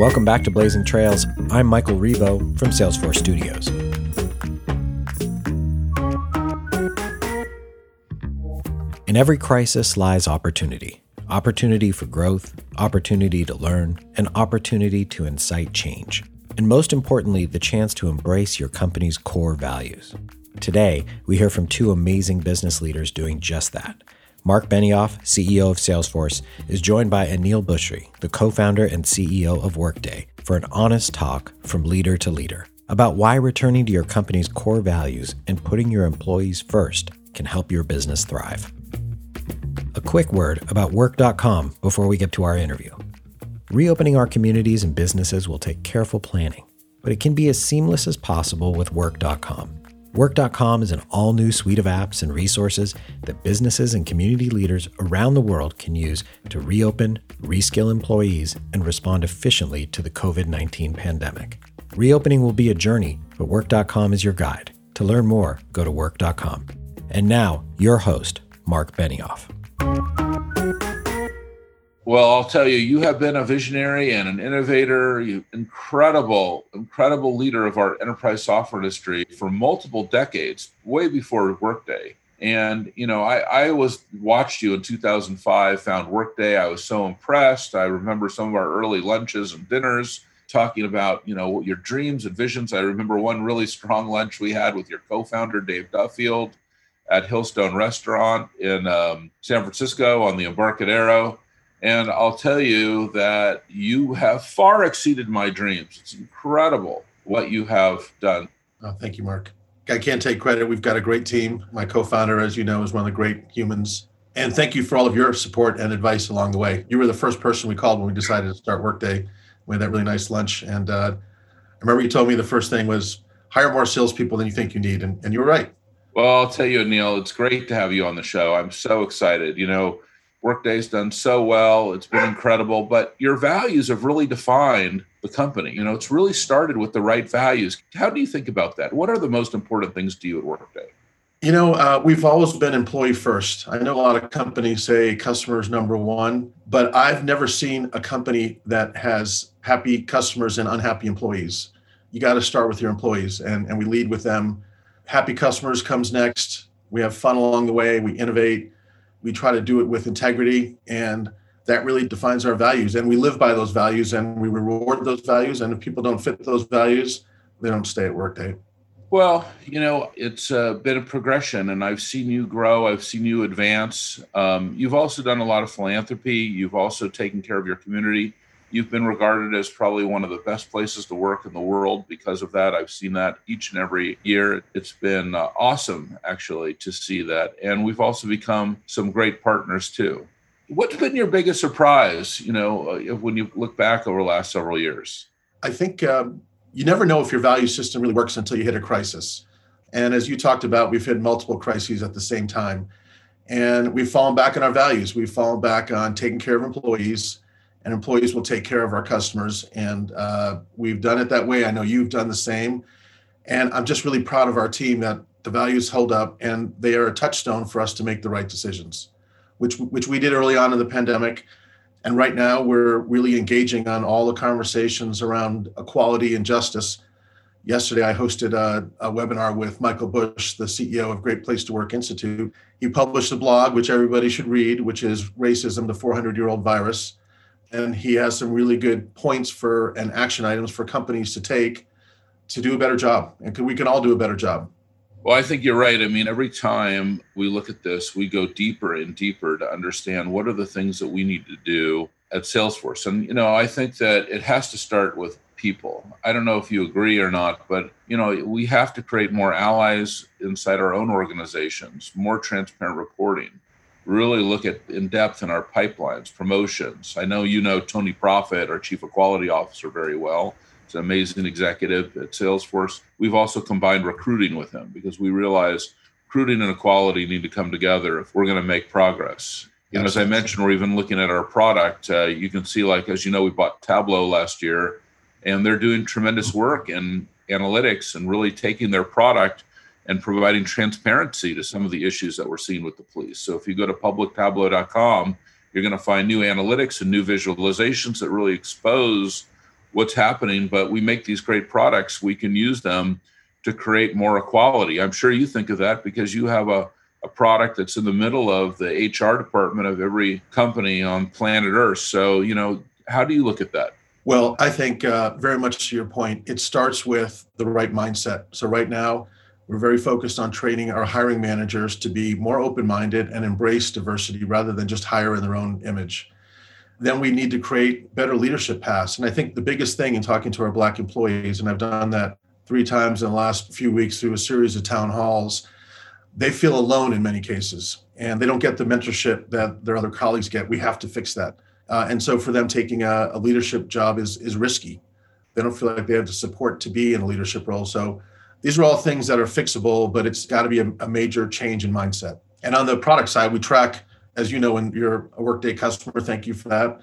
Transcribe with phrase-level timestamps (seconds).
[0.00, 1.26] Welcome back to Blazing Trails.
[1.50, 3.68] I'm Michael Revo from Salesforce Studios.
[9.06, 15.74] In every crisis lies opportunity opportunity for growth, opportunity to learn, and opportunity to incite
[15.74, 16.24] change.
[16.56, 20.14] And most importantly, the chance to embrace your company's core values.
[20.60, 24.02] Today, we hear from two amazing business leaders doing just that.
[24.44, 29.62] Marc Benioff, CEO of Salesforce, is joined by Aneel Bhusri, the co founder and CEO
[29.62, 34.04] of Workday, for an honest talk from leader to leader about why returning to your
[34.04, 38.72] company's core values and putting your employees first can help your business thrive.
[39.94, 42.90] A quick word about Work.com before we get to our interview.
[43.70, 46.64] Reopening our communities and businesses will take careful planning,
[47.02, 49.80] but it can be as seamless as possible with Work.com.
[50.14, 54.88] Work.com is an all new suite of apps and resources that businesses and community leaders
[54.98, 60.46] around the world can use to reopen, reskill employees, and respond efficiently to the COVID
[60.46, 61.62] 19 pandemic.
[61.96, 64.72] Reopening will be a journey, but Work.com is your guide.
[64.94, 66.66] To learn more, go to Work.com.
[67.10, 69.48] And now, your host, Marc Benioff.
[72.10, 77.36] Well, I'll tell you, you have been a visionary and an innovator, you incredible, incredible
[77.36, 82.16] leader of our enterprise software industry for multiple decades, way before Workday.
[82.40, 86.56] And you know, I, I was watched you in 2005, found Workday.
[86.56, 87.76] I was so impressed.
[87.76, 92.26] I remember some of our early lunches and dinners talking about you know your dreams
[92.26, 92.72] and visions.
[92.72, 96.56] I remember one really strong lunch we had with your co-founder Dave Duffield
[97.08, 101.38] at Hillstone Restaurant in um, San Francisco on the Embarcadero
[101.82, 105.98] and I'll tell you that you have far exceeded my dreams.
[106.00, 108.48] It's incredible what you have done.
[108.82, 109.50] Oh, thank you, Marc.
[109.88, 110.66] I can't take credit.
[110.66, 111.64] We've got a great team.
[111.72, 114.08] My co founder, as you know, is one of the great humans.
[114.36, 116.84] And thank you for all of your support and advice along the way.
[116.88, 119.28] You were the first person we called when we decided to start Workday.
[119.66, 120.62] We had that really nice lunch.
[120.62, 124.46] And uh, I remember you told me the first thing was hire more salespeople than
[124.46, 125.02] you think you need.
[125.02, 125.74] And, and you were right.
[126.14, 128.54] Well, I'll tell you, Neil, it's great to have you on the show.
[128.54, 129.58] I'm so excited.
[129.58, 130.00] You know,
[130.42, 131.92] Workday's done so well.
[131.92, 135.72] It's been incredible, but your values have really defined the company.
[135.72, 137.82] You know, it's really started with the right values.
[137.94, 138.92] How do you think about that?
[138.92, 140.88] What are the most important things to you at Workday?
[141.42, 143.66] You know, uh, we've always been employee first.
[143.68, 148.00] I know a lot of companies say customers number one, but I've never seen a
[148.00, 151.70] company that has happy customers and unhappy employees.
[152.10, 154.62] You got to start with your employees, and, and we lead with them.
[155.06, 156.66] Happy customers comes next.
[156.90, 158.00] We have fun along the way.
[158.00, 158.72] We innovate
[159.22, 161.30] we try to do it with integrity and
[161.66, 162.94] that really defines our values.
[162.94, 165.60] And we live by those values and we reward those values.
[165.60, 167.24] And if people don't fit those values
[167.60, 168.38] they don't stay at work.
[168.38, 168.58] workday
[169.10, 172.86] well you know it's uh, been a progression and i've seen you grow.
[172.86, 174.22] I've seen you advance.
[174.34, 176.36] Um, you've also done a lot of philanthropy.
[176.36, 178.34] You've also taken care of your community
[178.72, 182.06] You've been regarded as probably one of the best places to work in the world
[182.08, 182.74] because of that.
[182.74, 184.62] I've seen that each and every year.
[184.74, 187.56] It's been uh, awesome, actually, to see that.
[187.62, 190.26] And we've also become some great partners, too.
[190.68, 194.52] What's been your biggest surprise, you know, uh, when you look back over the last
[194.52, 195.26] several years?
[195.64, 196.40] I think um,
[196.72, 199.46] you never know if your value system really works until you hit a crisis.
[199.92, 202.88] And as you talked about, we've hit multiple crises at the same time.
[203.48, 205.16] And we've fallen back on our values.
[205.16, 207.39] We've fallen back on taking care of employees
[207.84, 209.64] and employees will take care of our customers.
[209.72, 211.64] And uh, we've done it that way.
[211.64, 212.84] I know you've done the same.
[213.46, 216.94] And I'm just really proud of our team that the values hold up and they
[216.94, 219.08] are a touchstone for us to make the right decisions,
[219.58, 221.46] which, which we did early on in the pandemic.
[222.04, 226.98] And right now, we're really engaging on all the conversations around equality and justice.
[227.64, 231.74] Yesterday, I hosted a, a, webinar with Michael Bush, the CEO of Great Place to
[231.74, 232.54] Work Institute.
[232.80, 236.64] He published a blog, which everybody should read, which is Racism, the 400 year old
[236.64, 237.18] virus
[237.72, 241.86] and he has some really good points for and action items for companies to take
[242.48, 243.34] to do a better job.
[243.42, 244.70] And we can all do a better job.
[245.22, 246.00] Well i think you're right.
[246.00, 250.32] I mean every time we look at this we go deeper and deeper to understand
[250.32, 253.06] what are the things that we need to do at salesforce.
[253.06, 256.06] And you know i think that it has to start with people.
[256.24, 259.30] I don't know if you agree or not but you know we have to create
[259.30, 263.59] more allies inside our own organizations more transparent reporting
[264.10, 267.16] really look at in depth in our pipelines, promotions.
[267.16, 270.54] I know you know Tony Prophet, our Chief Equality Officer, very well.
[270.86, 273.00] He's an amazing executive at Salesforce.
[273.18, 275.94] We've also combined recruiting with him because we realize
[276.26, 279.68] recruiting and equality need to come together if we're going to make progress.
[279.92, 282.10] Know, as I mentioned, we're even looking at our product.
[282.10, 285.00] Uh, you can see, like, as you know, we bought Tableau last year,
[285.42, 289.64] and they're doing tremendous work in analytics and really taking their product
[290.06, 293.38] and providing transparency to some of the issues that we're seeing with the police.
[293.38, 295.36] So if you go to publictableau.com,
[295.72, 299.46] you're going to find new analytics and new visualizations that really expose
[299.92, 302.22] what's happening, but we make these great products.
[302.22, 303.20] We can use them
[303.64, 305.00] to create more equality.
[305.00, 306.88] I'm sure you think of that because you have a,
[307.22, 311.72] a product that's in the middle of the HR department of every company on planet
[311.72, 311.98] Earth.
[311.98, 313.94] So, you know, how do you look at that?
[314.24, 318.44] Well, I think uh, very much to your point, it starts with the right mindset.
[318.52, 319.28] So, right now,
[319.70, 323.92] we're very focused on training our hiring managers to be more open minded and embrace
[323.92, 326.28] diversity rather than just hire in their own image.
[326.98, 329.18] Then we need to create better leadership paths.
[329.18, 332.10] And I think the biggest thing in talking to our Black employees, and I've done
[332.10, 332.36] that
[332.66, 335.68] three times in the last few weeks through a series of town halls,
[336.36, 340.10] they feel alone in many cases and they don't get the mentorship that their other
[340.10, 340.68] colleagues get.
[340.68, 341.56] We have to fix that.
[341.88, 345.00] Uh, and so for them, taking a, a, leadership job is is risky.
[345.54, 347.84] They don't feel like they have the support to be in a leadership role.
[347.84, 348.20] So
[348.62, 351.48] these are all things that are fixable, but it's got to be a, a major
[351.48, 352.40] change in mindset.
[352.62, 354.04] And on the product side, we track,
[354.36, 357.00] as you know, when you're a Workday customer, thank you for that.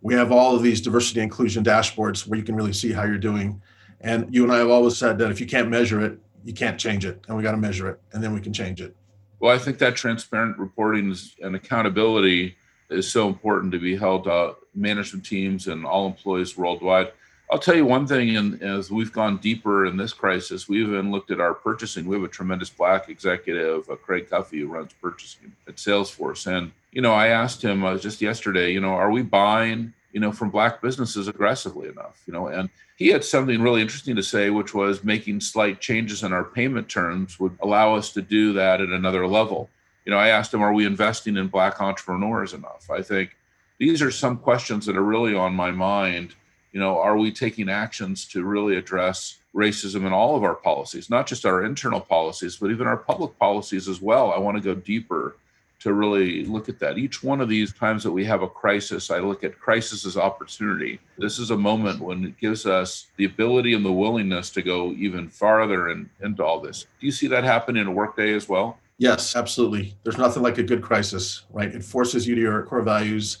[0.00, 3.18] We have all of these diversity inclusion dashboards where you can really see how you're
[3.18, 3.60] doing.
[4.00, 6.78] And you and I have always said that if you can't measure it, you can't
[6.78, 8.96] change it, and we got to measure it, and then we can change it.
[9.38, 12.56] Well, I think that transparent reporting and accountability
[12.90, 17.12] is so important to be held to management teams and all employees worldwide.
[17.52, 21.12] I'll tell you one thing, and as we've gone deeper in this crisis, we've even
[21.12, 22.06] looked at our purchasing.
[22.06, 26.46] We have a tremendous black executive, uh, Craig Cuffie, who runs purchasing at Salesforce.
[26.46, 30.20] And, you know, I asked him uh, just yesterday, you know, are we buying, you
[30.20, 32.22] know, from black businesses aggressively enough?
[32.26, 36.22] You know, and he had something really interesting to say, which was making slight changes
[36.22, 39.68] in our payment terms would allow us to do that at another level
[40.04, 42.90] you know, I asked him, are we investing in black entrepreneurs enough?
[42.90, 43.36] I think
[43.78, 46.34] these are some questions that are really on my mind.
[46.72, 51.10] You know, are we taking actions to really address racism in all of our policies,
[51.10, 54.32] not just our internal policies, but even our public policies as well?
[54.32, 55.36] I want to go deeper
[55.80, 56.96] to really look at that.
[56.96, 60.16] Each one of these times that we have a crisis, I look at crisis as
[60.16, 61.00] opportunity.
[61.18, 64.92] This is a moment when it gives us the ability and the willingness to go
[64.92, 66.86] even farther and into all this.
[67.00, 68.78] Do you see that happen in a workday as well?
[68.98, 69.96] Yes, absolutely.
[70.04, 71.74] There's nothing like a good crisis, right?
[71.74, 73.38] It forces you to your core values.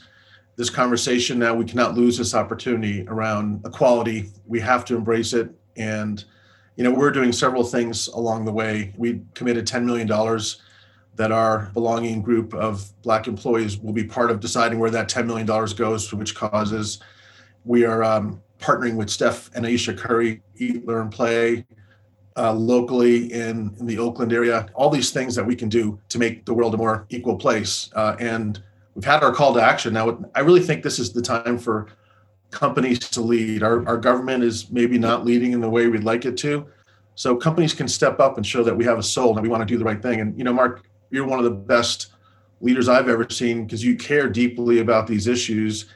[0.56, 4.30] This conversation now, we cannot lose this opportunity around equality.
[4.46, 5.50] We have to embrace it.
[5.76, 6.22] And,
[6.76, 8.92] you know, we're doing several things along the way.
[8.96, 10.06] We committed $10 million
[11.16, 15.26] that our belonging group of Black employees will be part of deciding where that $10
[15.26, 17.00] million goes to which causes.
[17.64, 21.66] We are um, partnering with Steph and Ayesha Curry, Eat, Learn, Play,
[22.36, 26.18] uh, locally in, in the Oakland area, all these things that we can do to
[26.18, 27.90] make the world a more equal place.
[27.94, 28.62] Uh, and
[28.94, 29.94] we've had our call to action.
[29.94, 31.88] Now, I really think this is the time for
[32.50, 33.62] companies to lead.
[33.62, 36.66] Our, our government is maybe not leading in the way we'd like it to.
[37.14, 39.60] So companies can step up and show that we have a soul and we want
[39.62, 40.20] to do the right thing.
[40.20, 42.12] And, you know, Marc, you're one of the best
[42.60, 45.86] leaders I've ever seen because you care deeply about these issues.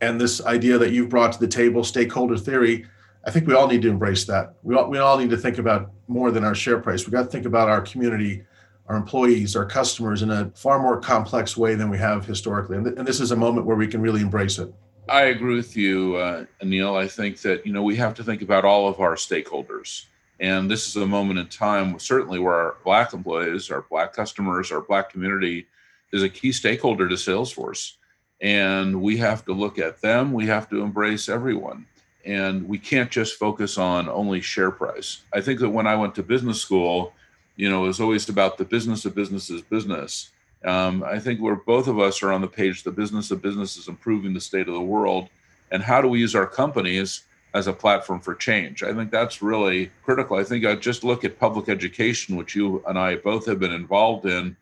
[0.00, 2.86] And this idea that you've brought to the table, stakeholder theory,
[3.24, 4.54] I think we all need to embrace that.
[4.62, 7.06] We all, we all need to think about more than our share price.
[7.06, 8.44] We got to think about our community,
[8.88, 12.76] our employees, our customers in a far more complex way than we have historically.
[12.76, 14.72] And, th- and this is a moment where we can really embrace it.
[15.08, 16.96] I agree with you, uh, Aneel.
[16.96, 20.06] I think that you know we have to think about all of our stakeholders,
[20.40, 24.72] and this is a moment in time, certainly where our Black employees, our Black customers,
[24.72, 25.66] our Black community
[26.12, 27.92] is a key stakeholder to Salesforce,
[28.40, 30.32] and we have to look at them.
[30.32, 31.86] We have to embrace everyone
[32.26, 35.22] and we can't just focus on only share price.
[35.32, 37.12] I think that when I went to business school,
[37.56, 40.30] you know, was always about the business of business is business.
[40.64, 43.76] Um, I think where both of us are on the page, the business of business
[43.76, 45.28] is improving the state of the world,
[45.70, 47.22] and how do we use our companies
[47.54, 48.82] as a platform for change?
[48.82, 50.36] I think that's really critical.
[50.36, 53.72] I think I just look at public education, which you and I both have been
[53.72, 54.56] involved in.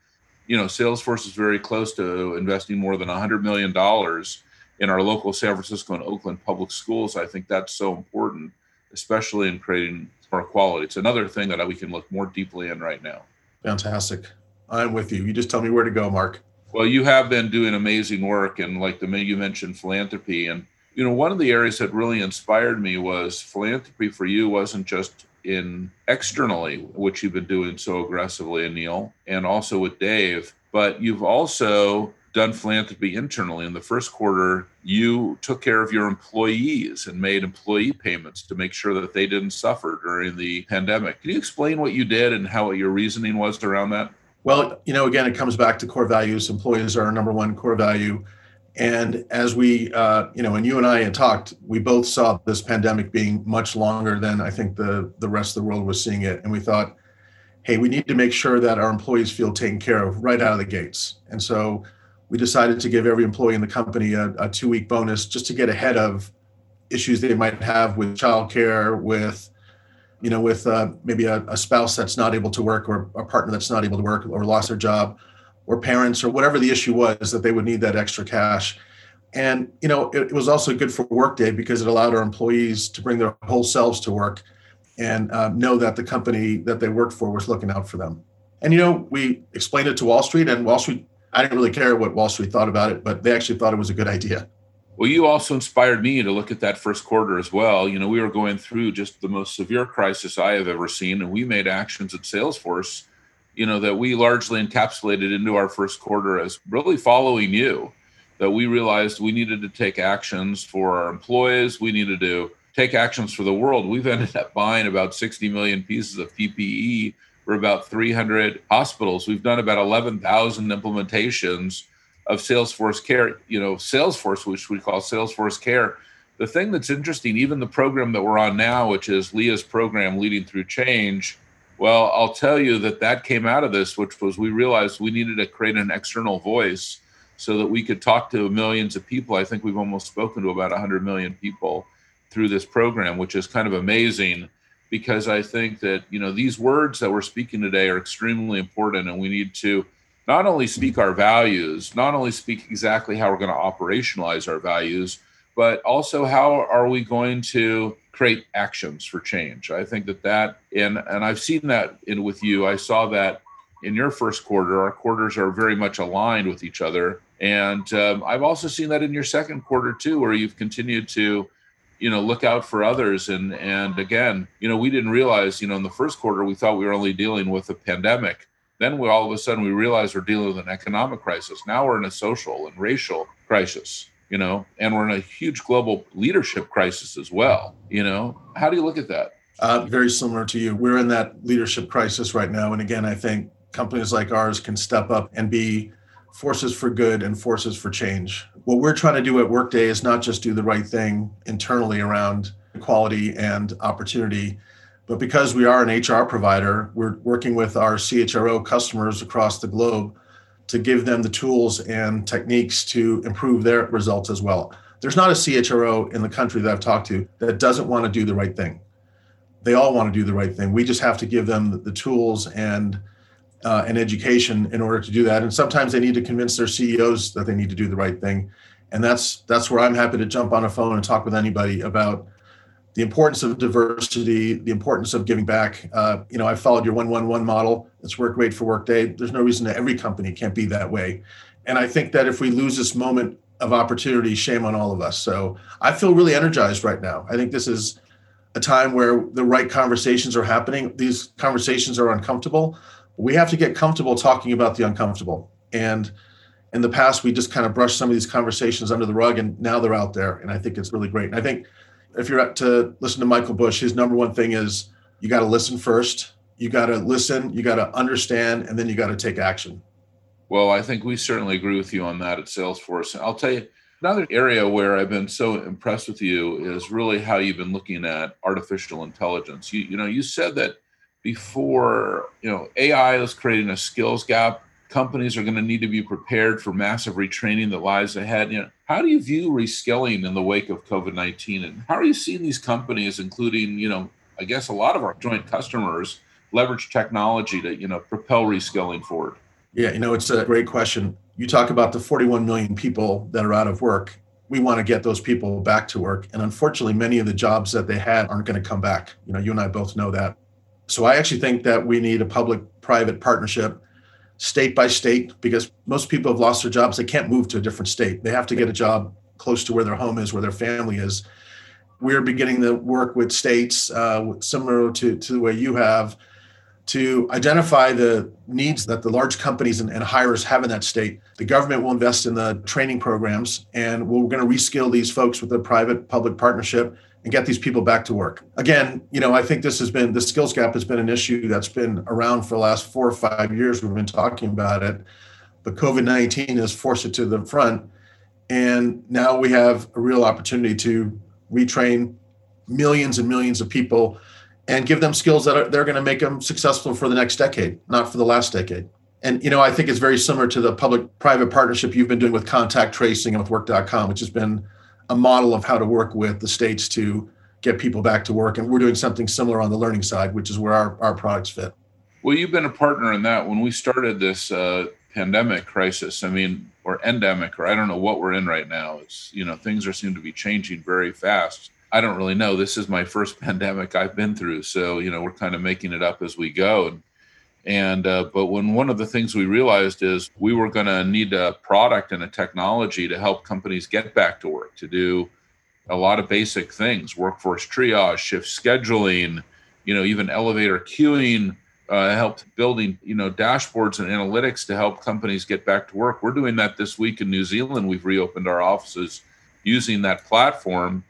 [0.47, 3.71] You know, Salesforce is very close to investing more than $100 million
[4.81, 7.17] in our local San Francisco and Oakland public schools.
[7.17, 8.53] I think that's so important,
[8.93, 10.85] especially in creating more quality.
[10.85, 13.23] It's another thing that we can look more deeply in right now.
[13.63, 14.27] Fantastic.
[14.69, 15.25] I'm with you.
[15.25, 16.41] You just tell me where to go, Marc.
[16.73, 20.67] Well, you have been doing amazing work, and like the minute you mentioned philanthropy, and
[20.95, 24.87] you know one of the areas that really inspired me was philanthropy for you wasn't
[24.87, 31.01] just in externally, which you've been doing so aggressively, Aneel, and also with Dave, but
[31.01, 33.65] you've also done philanthropy internally.
[33.65, 38.57] In the first quarter, you took care of your employees and made employee payments to
[38.57, 41.23] make sure that they didn't suffer during the pandemic.
[41.23, 44.13] Can you explain what you did and how your reasoning was around that?
[44.43, 46.51] Well, you know, again, it comes back to core values.
[46.51, 48.25] Employees are our number one core value.
[48.77, 52.41] And as we, uh, you know, and you and I had talked, we both saw
[52.45, 56.03] this pandemic being much longer than I think the the rest of the world was
[56.03, 56.43] seeing it.
[56.43, 56.97] And we thought,
[57.63, 60.53] hey, we need to make sure that our employees feel taken care of right out
[60.53, 61.21] of the gates.
[61.31, 61.85] And so
[62.29, 65.47] we decided to give every employee in the company a, a two week bonus just
[65.47, 66.31] to get ahead of
[66.91, 69.51] issues they might have with childcare, with
[70.21, 73.25] you know, with uh, maybe a, a, spouse that's not able to work, or a
[73.25, 75.19] partner that's not able to work, or lost their job,
[75.67, 78.79] or parents, or whatever the issue was that they would need that extra cash.
[79.35, 82.89] And you know, it, it was also good for Workday because it allowed our employees
[82.91, 84.43] to bring their whole selves to work
[84.99, 88.23] and uh, know that the company that they worked for was looking out for them.
[88.63, 91.07] And you know, we explained it to Wall Street, and Wall Street.
[91.35, 93.79] I didn't really care what Wall Street thought about it, but they actually thought it
[93.79, 94.49] was a good idea.
[94.97, 97.89] Well, you also inspired me to look at that first quarter as well.
[97.89, 101.21] You know, we were going through just the most severe crisis I have ever seen,
[101.21, 103.05] and we made actions at Salesforce,
[103.57, 107.93] you know, that we largely encapsulated into our first quarter as really following you.
[108.39, 112.95] That we realized we needed to take actions for our employees, we needed to take
[112.95, 113.87] actions for the world.
[113.87, 117.15] We've ended up buying about 60 million pieces of PPE
[117.45, 119.29] for about 300 hospitals.
[119.29, 121.85] We've done about 11,000 implementations
[122.27, 125.99] of Salesforce Care, you know, Salesforce, which we call Salesforce Care.
[126.39, 130.19] The thing that's interesting, even the program that we're on now, which is Leah's program,
[130.19, 131.39] Leading Through Change,
[131.77, 135.11] well, I'll tell you that that came out of this, which was we realized we
[135.11, 137.01] needed to create an external voice
[137.37, 139.37] so that we could talk to millions of people.
[139.37, 141.87] I think we've almost spoken to about 100 million people
[142.31, 144.49] through this program, which is kind of amazing
[144.95, 149.09] because I think that, you know, these words that we're speaking today are extremely important
[149.09, 149.85] and we need to
[150.29, 154.61] not only speak our values, not only speak exactly how we're going to operationalize our
[154.61, 155.19] values,
[155.57, 159.73] but also how are we going to create actions for change.
[159.73, 162.65] I think that that and and I've seen that in with you.
[162.69, 163.43] I saw that
[163.83, 164.81] in your first quarter.
[164.81, 169.03] Our quarters are very much aligned with each other, and um, I've also seen that
[169.03, 171.51] in your second quarter too, where you've continued to
[172.05, 175.69] you know look out for others and and again you know we didn't realize you
[175.69, 178.47] know in the first quarter we thought we were only dealing with a pandemic
[178.79, 181.61] then we all of a sudden we realize we're dealing with an economic crisis.
[181.67, 185.63] Now we're in a social and racial crisis, you know, and we're in a huge
[185.65, 187.77] global leadership crisis as well.
[187.89, 189.33] You know, how do you look at that?
[189.61, 190.75] Uh, very similar to you.
[190.75, 192.73] We're in that leadership crisis right now.
[192.73, 195.93] And again, I think companies like ours can step up and be
[196.35, 198.45] forces for good and forces for change.
[198.65, 202.01] What we're trying to do at Workday is not just do the right thing internally
[202.01, 204.59] around equality and opportunity,
[205.07, 209.69] but because we are an HR provider, we're working with our CHRO customers across the
[209.69, 210.17] globe
[210.67, 214.75] to give them the tools and techniques to improve their results as well.
[215.03, 218.11] There's not a CHRO in the country that I've talked to that doesn't want to
[218.11, 218.81] do the right thing.
[219.63, 220.73] They all want to do the right thing.
[220.73, 222.99] We just have to give them the tools and
[223.65, 225.43] uh, and education in order to do that.
[225.43, 228.21] And sometimes they need to convince their CEOs that they need to do the right
[228.21, 228.51] thing.
[228.93, 231.81] And that's that's where I'm happy to jump on a phone and talk with anybody
[231.81, 232.27] about
[232.95, 235.91] the importance of diversity, the importance of giving back.
[235.93, 237.89] Uh, you know, I followed your 111 model.
[238.03, 239.07] It's work great for Workday.
[239.07, 241.23] There's no reason that every company can't be that way.
[241.67, 245.01] And I think that if we lose this moment of opportunity, shame on all of
[245.01, 245.19] us.
[245.19, 247.27] So I feel really energized right now.
[247.29, 248.01] I think this is
[248.55, 250.97] a time where the right conversations are happening.
[250.97, 252.79] These conversations are uncomfortable.
[253.17, 255.51] We have to get comfortable talking about the uncomfortable.
[255.73, 256.11] And
[256.73, 259.39] in the past, we just kind of brushed some of these conversations under the rug,
[259.39, 260.39] and now they're out there.
[260.39, 261.27] And I think it's really great.
[261.27, 261.67] And I think
[262.19, 264.91] if you're up to listen to Michael Bush, his number one thing is
[265.21, 266.33] you got to listen first.
[266.57, 269.83] You got to listen, you got to understand, and then you got to take action.
[270.49, 273.19] Well, I think we certainly agree with you on that at Salesforce.
[273.21, 273.67] I'll tell you
[274.01, 278.05] another area where I've been so impressed with you is really how you've been looking
[278.05, 279.73] at artificial intelligence.
[279.73, 280.77] You, you know, you said that
[281.25, 284.63] before, you know, AI is creating a skills gap
[284.95, 288.53] companies are going to need to be prepared for massive retraining that lies ahead.
[288.53, 291.97] You know, how do you view reskilling in the wake of COVID nineteen, and how
[291.97, 295.47] are you seeing these companies, including you know, I guess a lot of our joint
[295.49, 296.21] customers,
[296.53, 299.35] leverage technology to you know propel reskilling forward?
[299.75, 301.17] Yeah, you know, it's a great question.
[301.37, 304.21] You talk about the 41 million people that are out of work.
[304.49, 307.73] We want to get those people back to work, and unfortunately, many of the jobs
[307.73, 309.15] that they had aren't going to come back.
[309.27, 310.37] You know, you and I both know that.
[310.87, 313.81] So I actually think that we need a public-private partnership
[314.37, 316.97] state by state because most people have lost their jobs.
[316.97, 318.23] They can't move to a different state.
[318.23, 320.97] They have to get a job close to where their home is, where their family
[320.97, 321.25] is.
[322.01, 326.17] We're beginning to work with states uh, similar to, to the way you have
[326.87, 331.21] to identify the needs that the large companies and, and have in that state.
[331.39, 335.41] The government will invest in the training programs and we're going to reskill these folks
[335.41, 338.45] with a private public partnership and get these people back to work.
[338.59, 341.49] Again, you know, I think this has been the skills gap has been an issue
[341.49, 343.83] that's been around for the last four or five years.
[343.83, 345.01] We've been talking about it,
[345.63, 347.91] but COVID 19 has forced it to the front.
[348.51, 351.19] And now we have a real opportunity to
[351.51, 352.15] retrain
[352.69, 354.19] millions and millions of people
[354.69, 357.37] and give them skills that are, they're going to make them successful for the next
[357.37, 358.89] decade, not for the last decade.
[359.23, 362.33] And you know, I think it's very similar to the public-private partnership you've been doing
[362.33, 364.67] with contact tracing and with work.com, which has been
[365.09, 367.31] a model of how to work with the states to
[367.63, 368.59] get people back to work.
[368.59, 371.51] And we're doing something similar on the learning side, which is where our, our products
[371.51, 371.75] fit.
[372.23, 373.47] Well, you've been a partner in that.
[373.49, 377.97] When we started this uh, pandemic crisis, I mean, or endemic, or I don't know
[377.97, 378.99] what we're in right now.
[378.99, 381.71] It's, you know, things are seem to be changing very fast.
[381.95, 382.57] I don't really know.
[382.57, 384.65] This is my first pandemic I've been through.
[384.65, 386.89] So, you know, we're kind of making it up as we go.
[386.89, 387.03] And
[387.67, 391.05] and uh, but when one of the things we realized is we were going to
[391.05, 395.31] need a product and a technology to help companies get back to work, to do
[395.89, 399.43] a lot of basic things, workforce triage, shift scheduling,
[399.85, 401.57] you know, even elevator queuing,
[401.89, 406.23] uh, helped building, you know, dashboards and analytics to help companies get back to work.
[406.23, 407.89] We're doing that this week in New Zealand.
[407.89, 409.23] We've reopened our offices
[409.63, 411.05] using that platform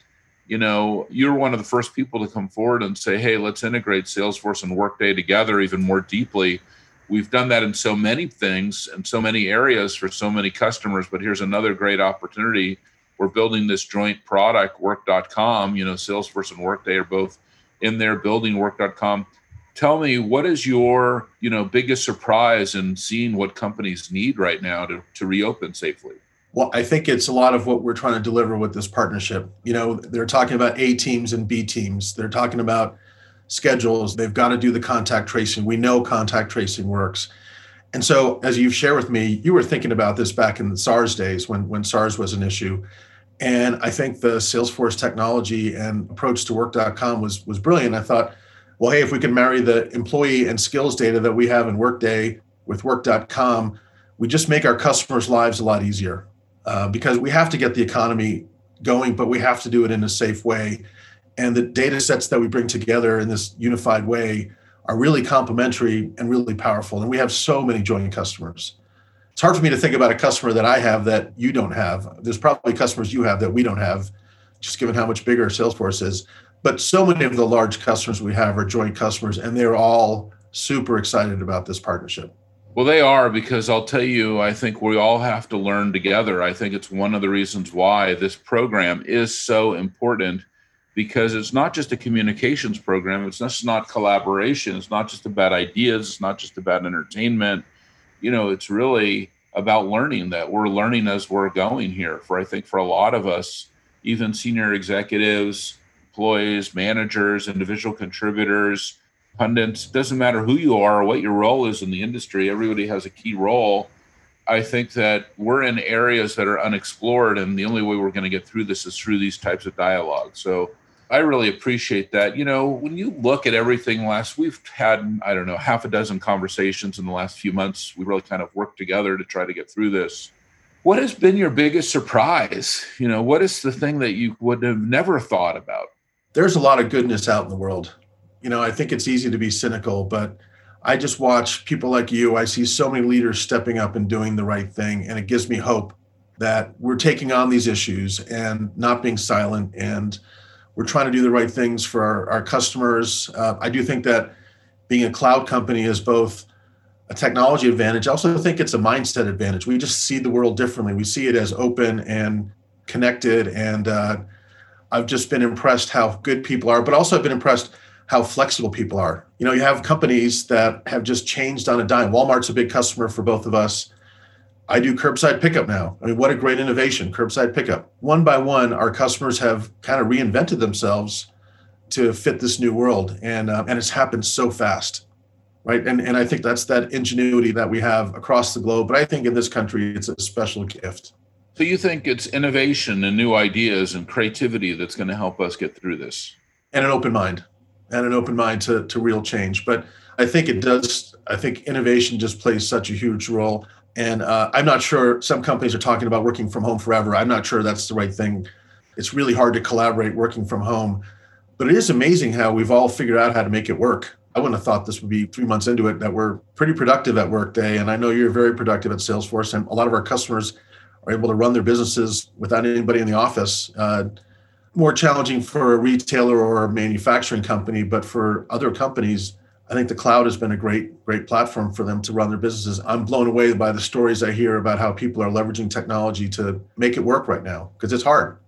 [0.46, 3.64] you know, you're one of the first people to come forward and say, hey, let's
[3.64, 6.60] integrate Salesforce and Workday together even more deeply.
[7.08, 11.06] We've done that in so many things and so many areas for so many customers,
[11.10, 12.78] but here's another great opportunity.
[13.18, 15.76] We're building this joint product, work.com.
[15.76, 17.38] You know, Salesforce and Workday are both
[17.80, 19.26] in there building work.com.
[19.74, 24.62] Tell me, what is your, you know, biggest surprise in seeing what companies need right
[24.62, 26.14] now to, to reopen safely?
[26.54, 29.50] Well, I think it's a lot of what we're trying to deliver with this partnership.
[29.64, 32.14] You know, they're talking about A teams and B teams.
[32.14, 32.96] They're talking about
[33.48, 34.14] schedules.
[34.14, 35.64] They've got to do the contact tracing.
[35.64, 37.28] We know contact tracing works.
[37.92, 40.76] And so, as you've shared with me, you were thinking about this back in the
[40.76, 42.84] SARS days when, when SARS was an issue.
[43.40, 47.96] And I think the Salesforce technology and approach to work.com was, was brilliant.
[47.96, 48.34] I thought,
[48.78, 51.78] well, hey, if we can marry the employee and skills data that we have in
[51.78, 53.78] Workday with work.com,
[54.18, 56.28] we just make our customers' lives a lot easier.
[56.66, 58.46] Uh, because we have to get the economy
[58.82, 60.82] going, but we have to do it in a safe way.
[61.36, 64.50] And the data sets that we bring together in this unified way
[64.86, 67.00] are really complementary and really powerful.
[67.00, 68.76] And we have so many joint customers.
[69.32, 71.72] It's hard for me to think about a customer that I have that you don't
[71.72, 72.22] have.
[72.22, 74.10] There's probably customers you have that we don't have,
[74.60, 76.26] just given how much bigger Salesforce is.
[76.62, 80.32] But so many of the large customers we have are joint customers, and they're all
[80.52, 82.34] super excited about this partnership.
[82.74, 86.42] Well, they are because I'll tell you, I think we all have to learn together.
[86.42, 90.42] I think it's one of the reasons why this program is so important
[90.96, 95.52] because it's not just a communications program, it's just not collaboration, it's not just about
[95.52, 97.64] ideas, it's not just about entertainment.
[98.20, 102.18] You know, it's really about learning that we're learning as we're going here.
[102.18, 103.68] For I think for a lot of us,
[104.02, 108.98] even senior executives, employees, managers, individual contributors,
[109.38, 109.86] pundits.
[109.86, 112.50] Doesn't matter who you are or what your role is in the industry.
[112.50, 113.90] Everybody has a key role.
[114.46, 118.24] I think that we're in areas that are unexplored, and the only way we're going
[118.24, 120.32] to get through this is through these types of dialogue.
[120.34, 120.70] So
[121.10, 122.36] I really appreciate that.
[122.36, 125.88] You know, when you look at everything last, we've had, I don't know, half a
[125.88, 127.96] dozen conversations in the last few months.
[127.96, 130.30] We really kind of worked together to try to get through this.
[130.82, 132.84] What has been your biggest surprise?
[132.98, 135.86] You know, what is the thing that you would have never thought about?
[136.34, 137.94] There's a lot of goodness out in the world
[138.44, 140.36] you know, I think it's easy to be cynical, but
[140.82, 142.36] I just watch people like you.
[142.36, 145.48] I see so many leaders stepping up and doing the right thing, and it gives
[145.48, 145.94] me hope
[146.36, 150.18] that we're taking on these issues and not being silent, and
[150.74, 153.30] we're trying to do the right things for our, our customers.
[153.34, 154.34] Uh, I do think that
[154.88, 156.44] being a cloud company is both
[157.08, 158.06] a technology advantage.
[158.06, 159.66] I also think it's a mindset advantage.
[159.66, 160.92] We just see the world differently.
[160.92, 162.52] We see it as open and
[162.86, 164.18] connected, and uh,
[164.92, 167.74] I've just been impressed how good people are, but also I've been impressed
[168.06, 169.26] how flexible people are.
[169.38, 172.12] You know, you have companies that have just changed on a dime.
[172.12, 173.90] Walmart's a big customer for both of us.
[174.68, 175.98] I do curbside pickup now.
[176.02, 177.92] I mean, what a great innovation, curbside pickup.
[178.00, 181.30] One by one, our customers have kind of reinvented themselves
[181.90, 185.06] to fit this new world, and uh, and it's happened so fast,
[185.64, 185.86] right?
[185.86, 188.88] And and I think that's that ingenuity that we have across the globe.
[188.88, 191.12] But I think in this country, it's a special gift.
[191.56, 195.56] So you think it's innovation and new ideas and creativity that's going to help us
[195.56, 196.34] get through this,
[196.72, 197.44] and an open mind
[197.94, 199.64] and an open mind to, to real change.
[199.64, 199.86] But
[200.18, 203.66] I think it does, I think innovation just plays such a huge role.
[203.96, 207.14] And uh, I'm not sure some companies are talking about working from home forever.
[207.14, 208.46] I'm not sure that's the right thing.
[208.96, 211.02] It's really hard to collaborate working from home.
[211.56, 214.18] But it is amazing how we've all figured out how to make it work.
[214.34, 217.16] I wouldn't have thought this would be three months into it that we're pretty productive
[217.18, 217.78] at Workday.
[217.78, 219.54] And I know you're very productive at Salesforce.
[219.54, 220.54] And a lot of our customers
[221.06, 223.70] are able to run their businesses without anybody in the office.
[223.76, 224.04] Uh,
[224.74, 229.36] more challenging for a retailer or a manufacturing company, but for other companies,
[229.70, 232.38] I think the cloud has been a great, great platform for them to run their
[232.38, 232.80] businesses.
[232.84, 236.60] I'm blown away by the stories I hear about how people are leveraging technology to
[236.76, 238.38] make it work right now because it's hard.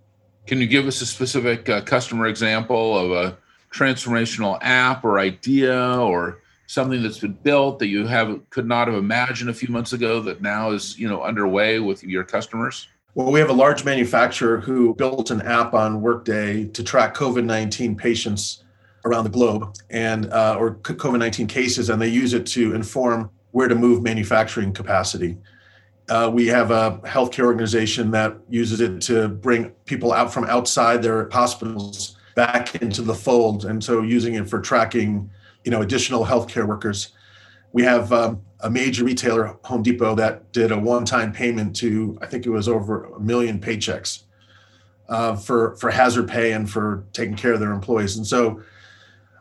[0.45, 3.37] Can you give us a specific uh, customer example of a
[3.71, 8.95] transformational app or idea or something that's been built that you have could not have
[8.97, 12.87] imagined a few months ago that now is you know underway with your customers?
[13.17, 17.45] Well, we have a large manufacturer who built an app on Workday to track COVID
[17.45, 18.63] 19 patients
[19.05, 23.31] around the globe and uh, or COVID 19 cases, and they use it to inform
[23.53, 25.35] where to move manufacturing capacity.
[26.09, 31.01] Uh, we have a healthcare organization that uses it to bring people out from outside
[31.01, 35.27] their hospitals back into the fold, and so using it for tracking,
[35.63, 37.13] you know, additional healthcare workers.
[37.73, 42.25] We have um, a major retailer, Home Depot, that did a one-time payment to I
[42.25, 44.23] think it was over a million paychecks
[45.09, 48.17] uh, for for hazard pay and for taking care of their employees.
[48.17, 48.61] And so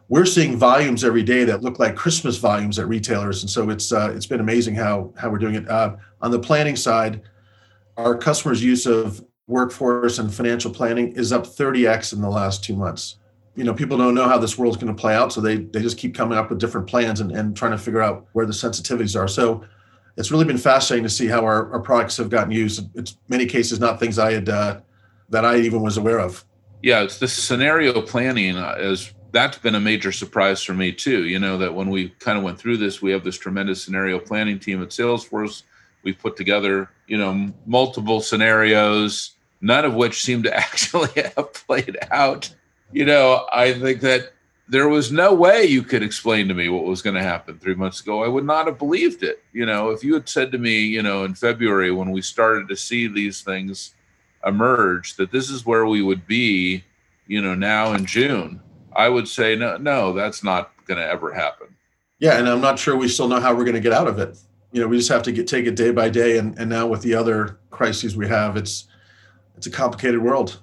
[0.09, 3.43] we're seeing volumes every day that look like Christmas volumes at retailers.
[3.43, 5.69] And so it's uh, it's been amazing how how we're doing it.
[5.69, 7.23] Uh, on the planning side,
[7.97, 12.75] our customers' use of workforce and financial planning is up 30x in the last two
[12.75, 13.17] months
[13.57, 15.81] you know people don't know how this world's going to play out so they they
[15.81, 18.53] just keep coming up with different plans and, and trying to figure out where the
[18.53, 19.27] sensitivities are.
[19.27, 19.65] So
[20.17, 22.89] it's really been fascinating to see how our, our products have gotten used.
[22.95, 24.81] It's many cases not things i had uh,
[25.31, 26.45] that i even was aware of.
[26.83, 31.25] Yeah it's this scenario planning is that's been a major surprise for me too.
[31.25, 34.19] You know that when we kind of went through this we have this tremendous scenario
[34.19, 35.63] planning team at salesforce.
[36.03, 41.97] We've put together you know multiple scenarios none of which seem to actually have played
[42.11, 42.55] out
[42.93, 44.33] you know, I think that
[44.69, 47.75] there was no way you could explain to me what was going to happen three
[47.75, 48.25] months ago.
[48.25, 49.43] I would not have believed it.
[49.53, 52.69] You know, if you had said to me, you know, in February when we started
[52.69, 53.95] to see these things
[54.45, 56.85] emerge, that this is where we would be,
[57.27, 58.61] you know, now in June,
[58.95, 61.69] I would say, no, no, that's not going to ever happen.
[62.19, 62.39] Yeah.
[62.39, 64.37] And I'm not sure we still know how we're going to get out of it.
[64.73, 66.39] You know, we just have to get, take it day by day.
[66.39, 68.89] And, and now with the other crises we have, it's,
[69.57, 70.61] it's a complicated world.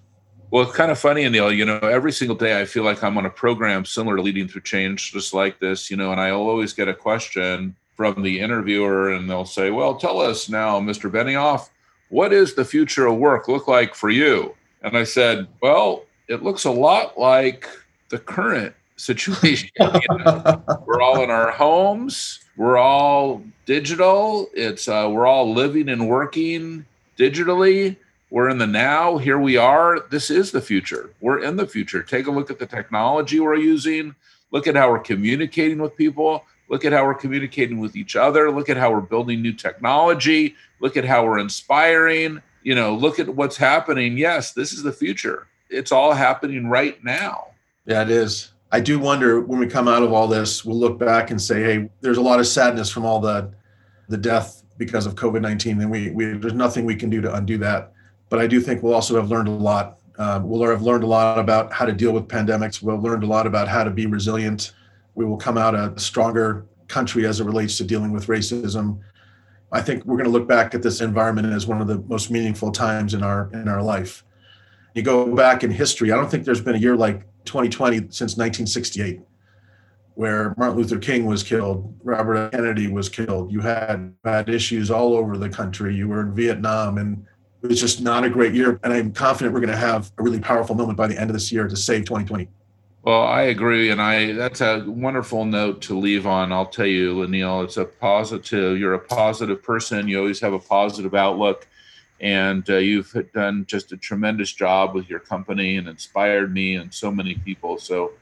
[0.54, 1.58] Well, it's kind of funny, Aneel.
[1.58, 4.48] You know, every single day I feel like I'm on a program similar to Leading
[4.48, 5.90] Through Change, just like this.
[5.90, 9.96] You know, and I always get a question from the interviewer, and they'll say, "Well,
[9.96, 11.10] tell us now, Mr.
[11.10, 11.70] Benioff,
[12.10, 16.44] what is the future of work look like for you?" And I said, "Well, it
[16.44, 17.68] looks a lot like
[18.10, 19.72] the current situation.
[19.80, 22.42] you know, we're all in our homes.
[22.58, 24.52] We're all digital.
[24.54, 26.86] It's uh, we're all living and working
[27.18, 27.96] digitally."
[28.34, 29.20] We're in the now.
[29.20, 30.08] Here we are.
[30.10, 31.12] This is the future.
[31.22, 32.02] We're in the future.
[32.02, 34.16] Take a look at the technology we're using.
[34.50, 36.44] Look at how we're communicating with people.
[36.68, 38.50] Look at how we're communicating with each other.
[38.50, 40.56] Look at how we're building new technology.
[40.80, 42.42] Look at how we're inspiring.
[42.64, 44.18] You know, look at what's happening.
[44.18, 45.46] Yes, this is the future.
[45.70, 47.50] It's all happening right now.
[47.86, 48.52] Yeah, it is.
[48.72, 51.62] I do wonder when we come out of all this, we'll look back and say,
[51.62, 53.54] hey, there's a lot of sadness from all the
[54.10, 55.82] the death because of COVID 19.
[55.82, 57.93] And we, we there's nothing we can do to undo that
[58.34, 60.00] but I do think we'll also have learned a lot.
[60.18, 62.82] Um, we'll have learned a lot about how to deal with pandemics.
[62.82, 64.72] We'll have learned a lot about how to be resilient.
[65.14, 69.02] We will come out a stronger country as it relates to dealing with racism.
[69.72, 72.32] I think we're going to look back at this environment as one of the most
[72.32, 74.24] meaningful times in our in our life.
[74.96, 78.36] You go back in history, I don't think there's been a year like 2020 since
[78.36, 79.22] 1968
[80.16, 83.52] where Martin Luther King was killed, Robert Kennedy was killed.
[83.52, 85.96] You had had issues all over the country.
[85.96, 87.28] You were in Vietnam and
[87.64, 88.80] it was just not a great year.
[88.84, 91.34] And I'm confident we're going to have a really powerful moment by the end of
[91.34, 92.50] this year to save 2020.
[93.04, 96.54] Well, I agree, and I that's a wonderful note to leave on.
[96.54, 98.80] I'll tell you, Aneel, it's a positive.
[98.80, 100.08] You're a positive person.
[100.08, 101.68] You always have a positive outlook,
[102.22, 106.94] and uh, you've done just a tremendous job with your company and inspired me and
[106.94, 107.78] so many people.
[107.78, 108.14] So,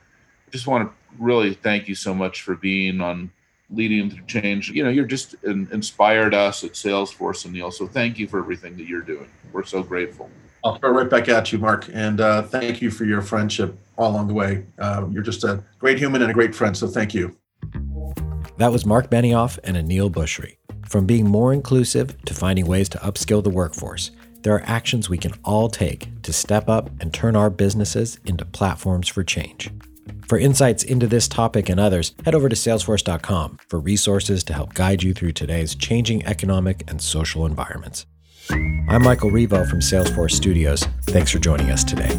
[0.47, 3.29] I just want to really thank you so much for being on
[3.71, 4.69] leading through change.
[4.69, 7.71] You know, you're just in, inspired us at Salesforce, Aneel.
[7.73, 9.29] So thank you for everything that you're doing.
[9.53, 10.29] We're so grateful.
[10.63, 11.89] I'll throw right back at you, Marc.
[11.93, 14.65] And uh, thank you for your friendship all along the way.
[14.77, 16.75] Uh, you're just a great human and a great friend.
[16.77, 17.35] So thank you.
[18.57, 20.57] That was Marc Benioff and Aneel Bhusri.
[20.87, 25.17] From being more inclusive to finding ways to upskill the workforce, there are actions we
[25.17, 29.71] can all take to step up and turn our businesses into platforms for change.
[30.31, 34.73] For insights into this topic and others, head over to salesforce.com for resources to help
[34.73, 38.05] guide you through today's changing economic and social environments.
[38.49, 40.85] I'm Michael Revo from Salesforce Studios.
[41.03, 42.17] Thanks for joining us today.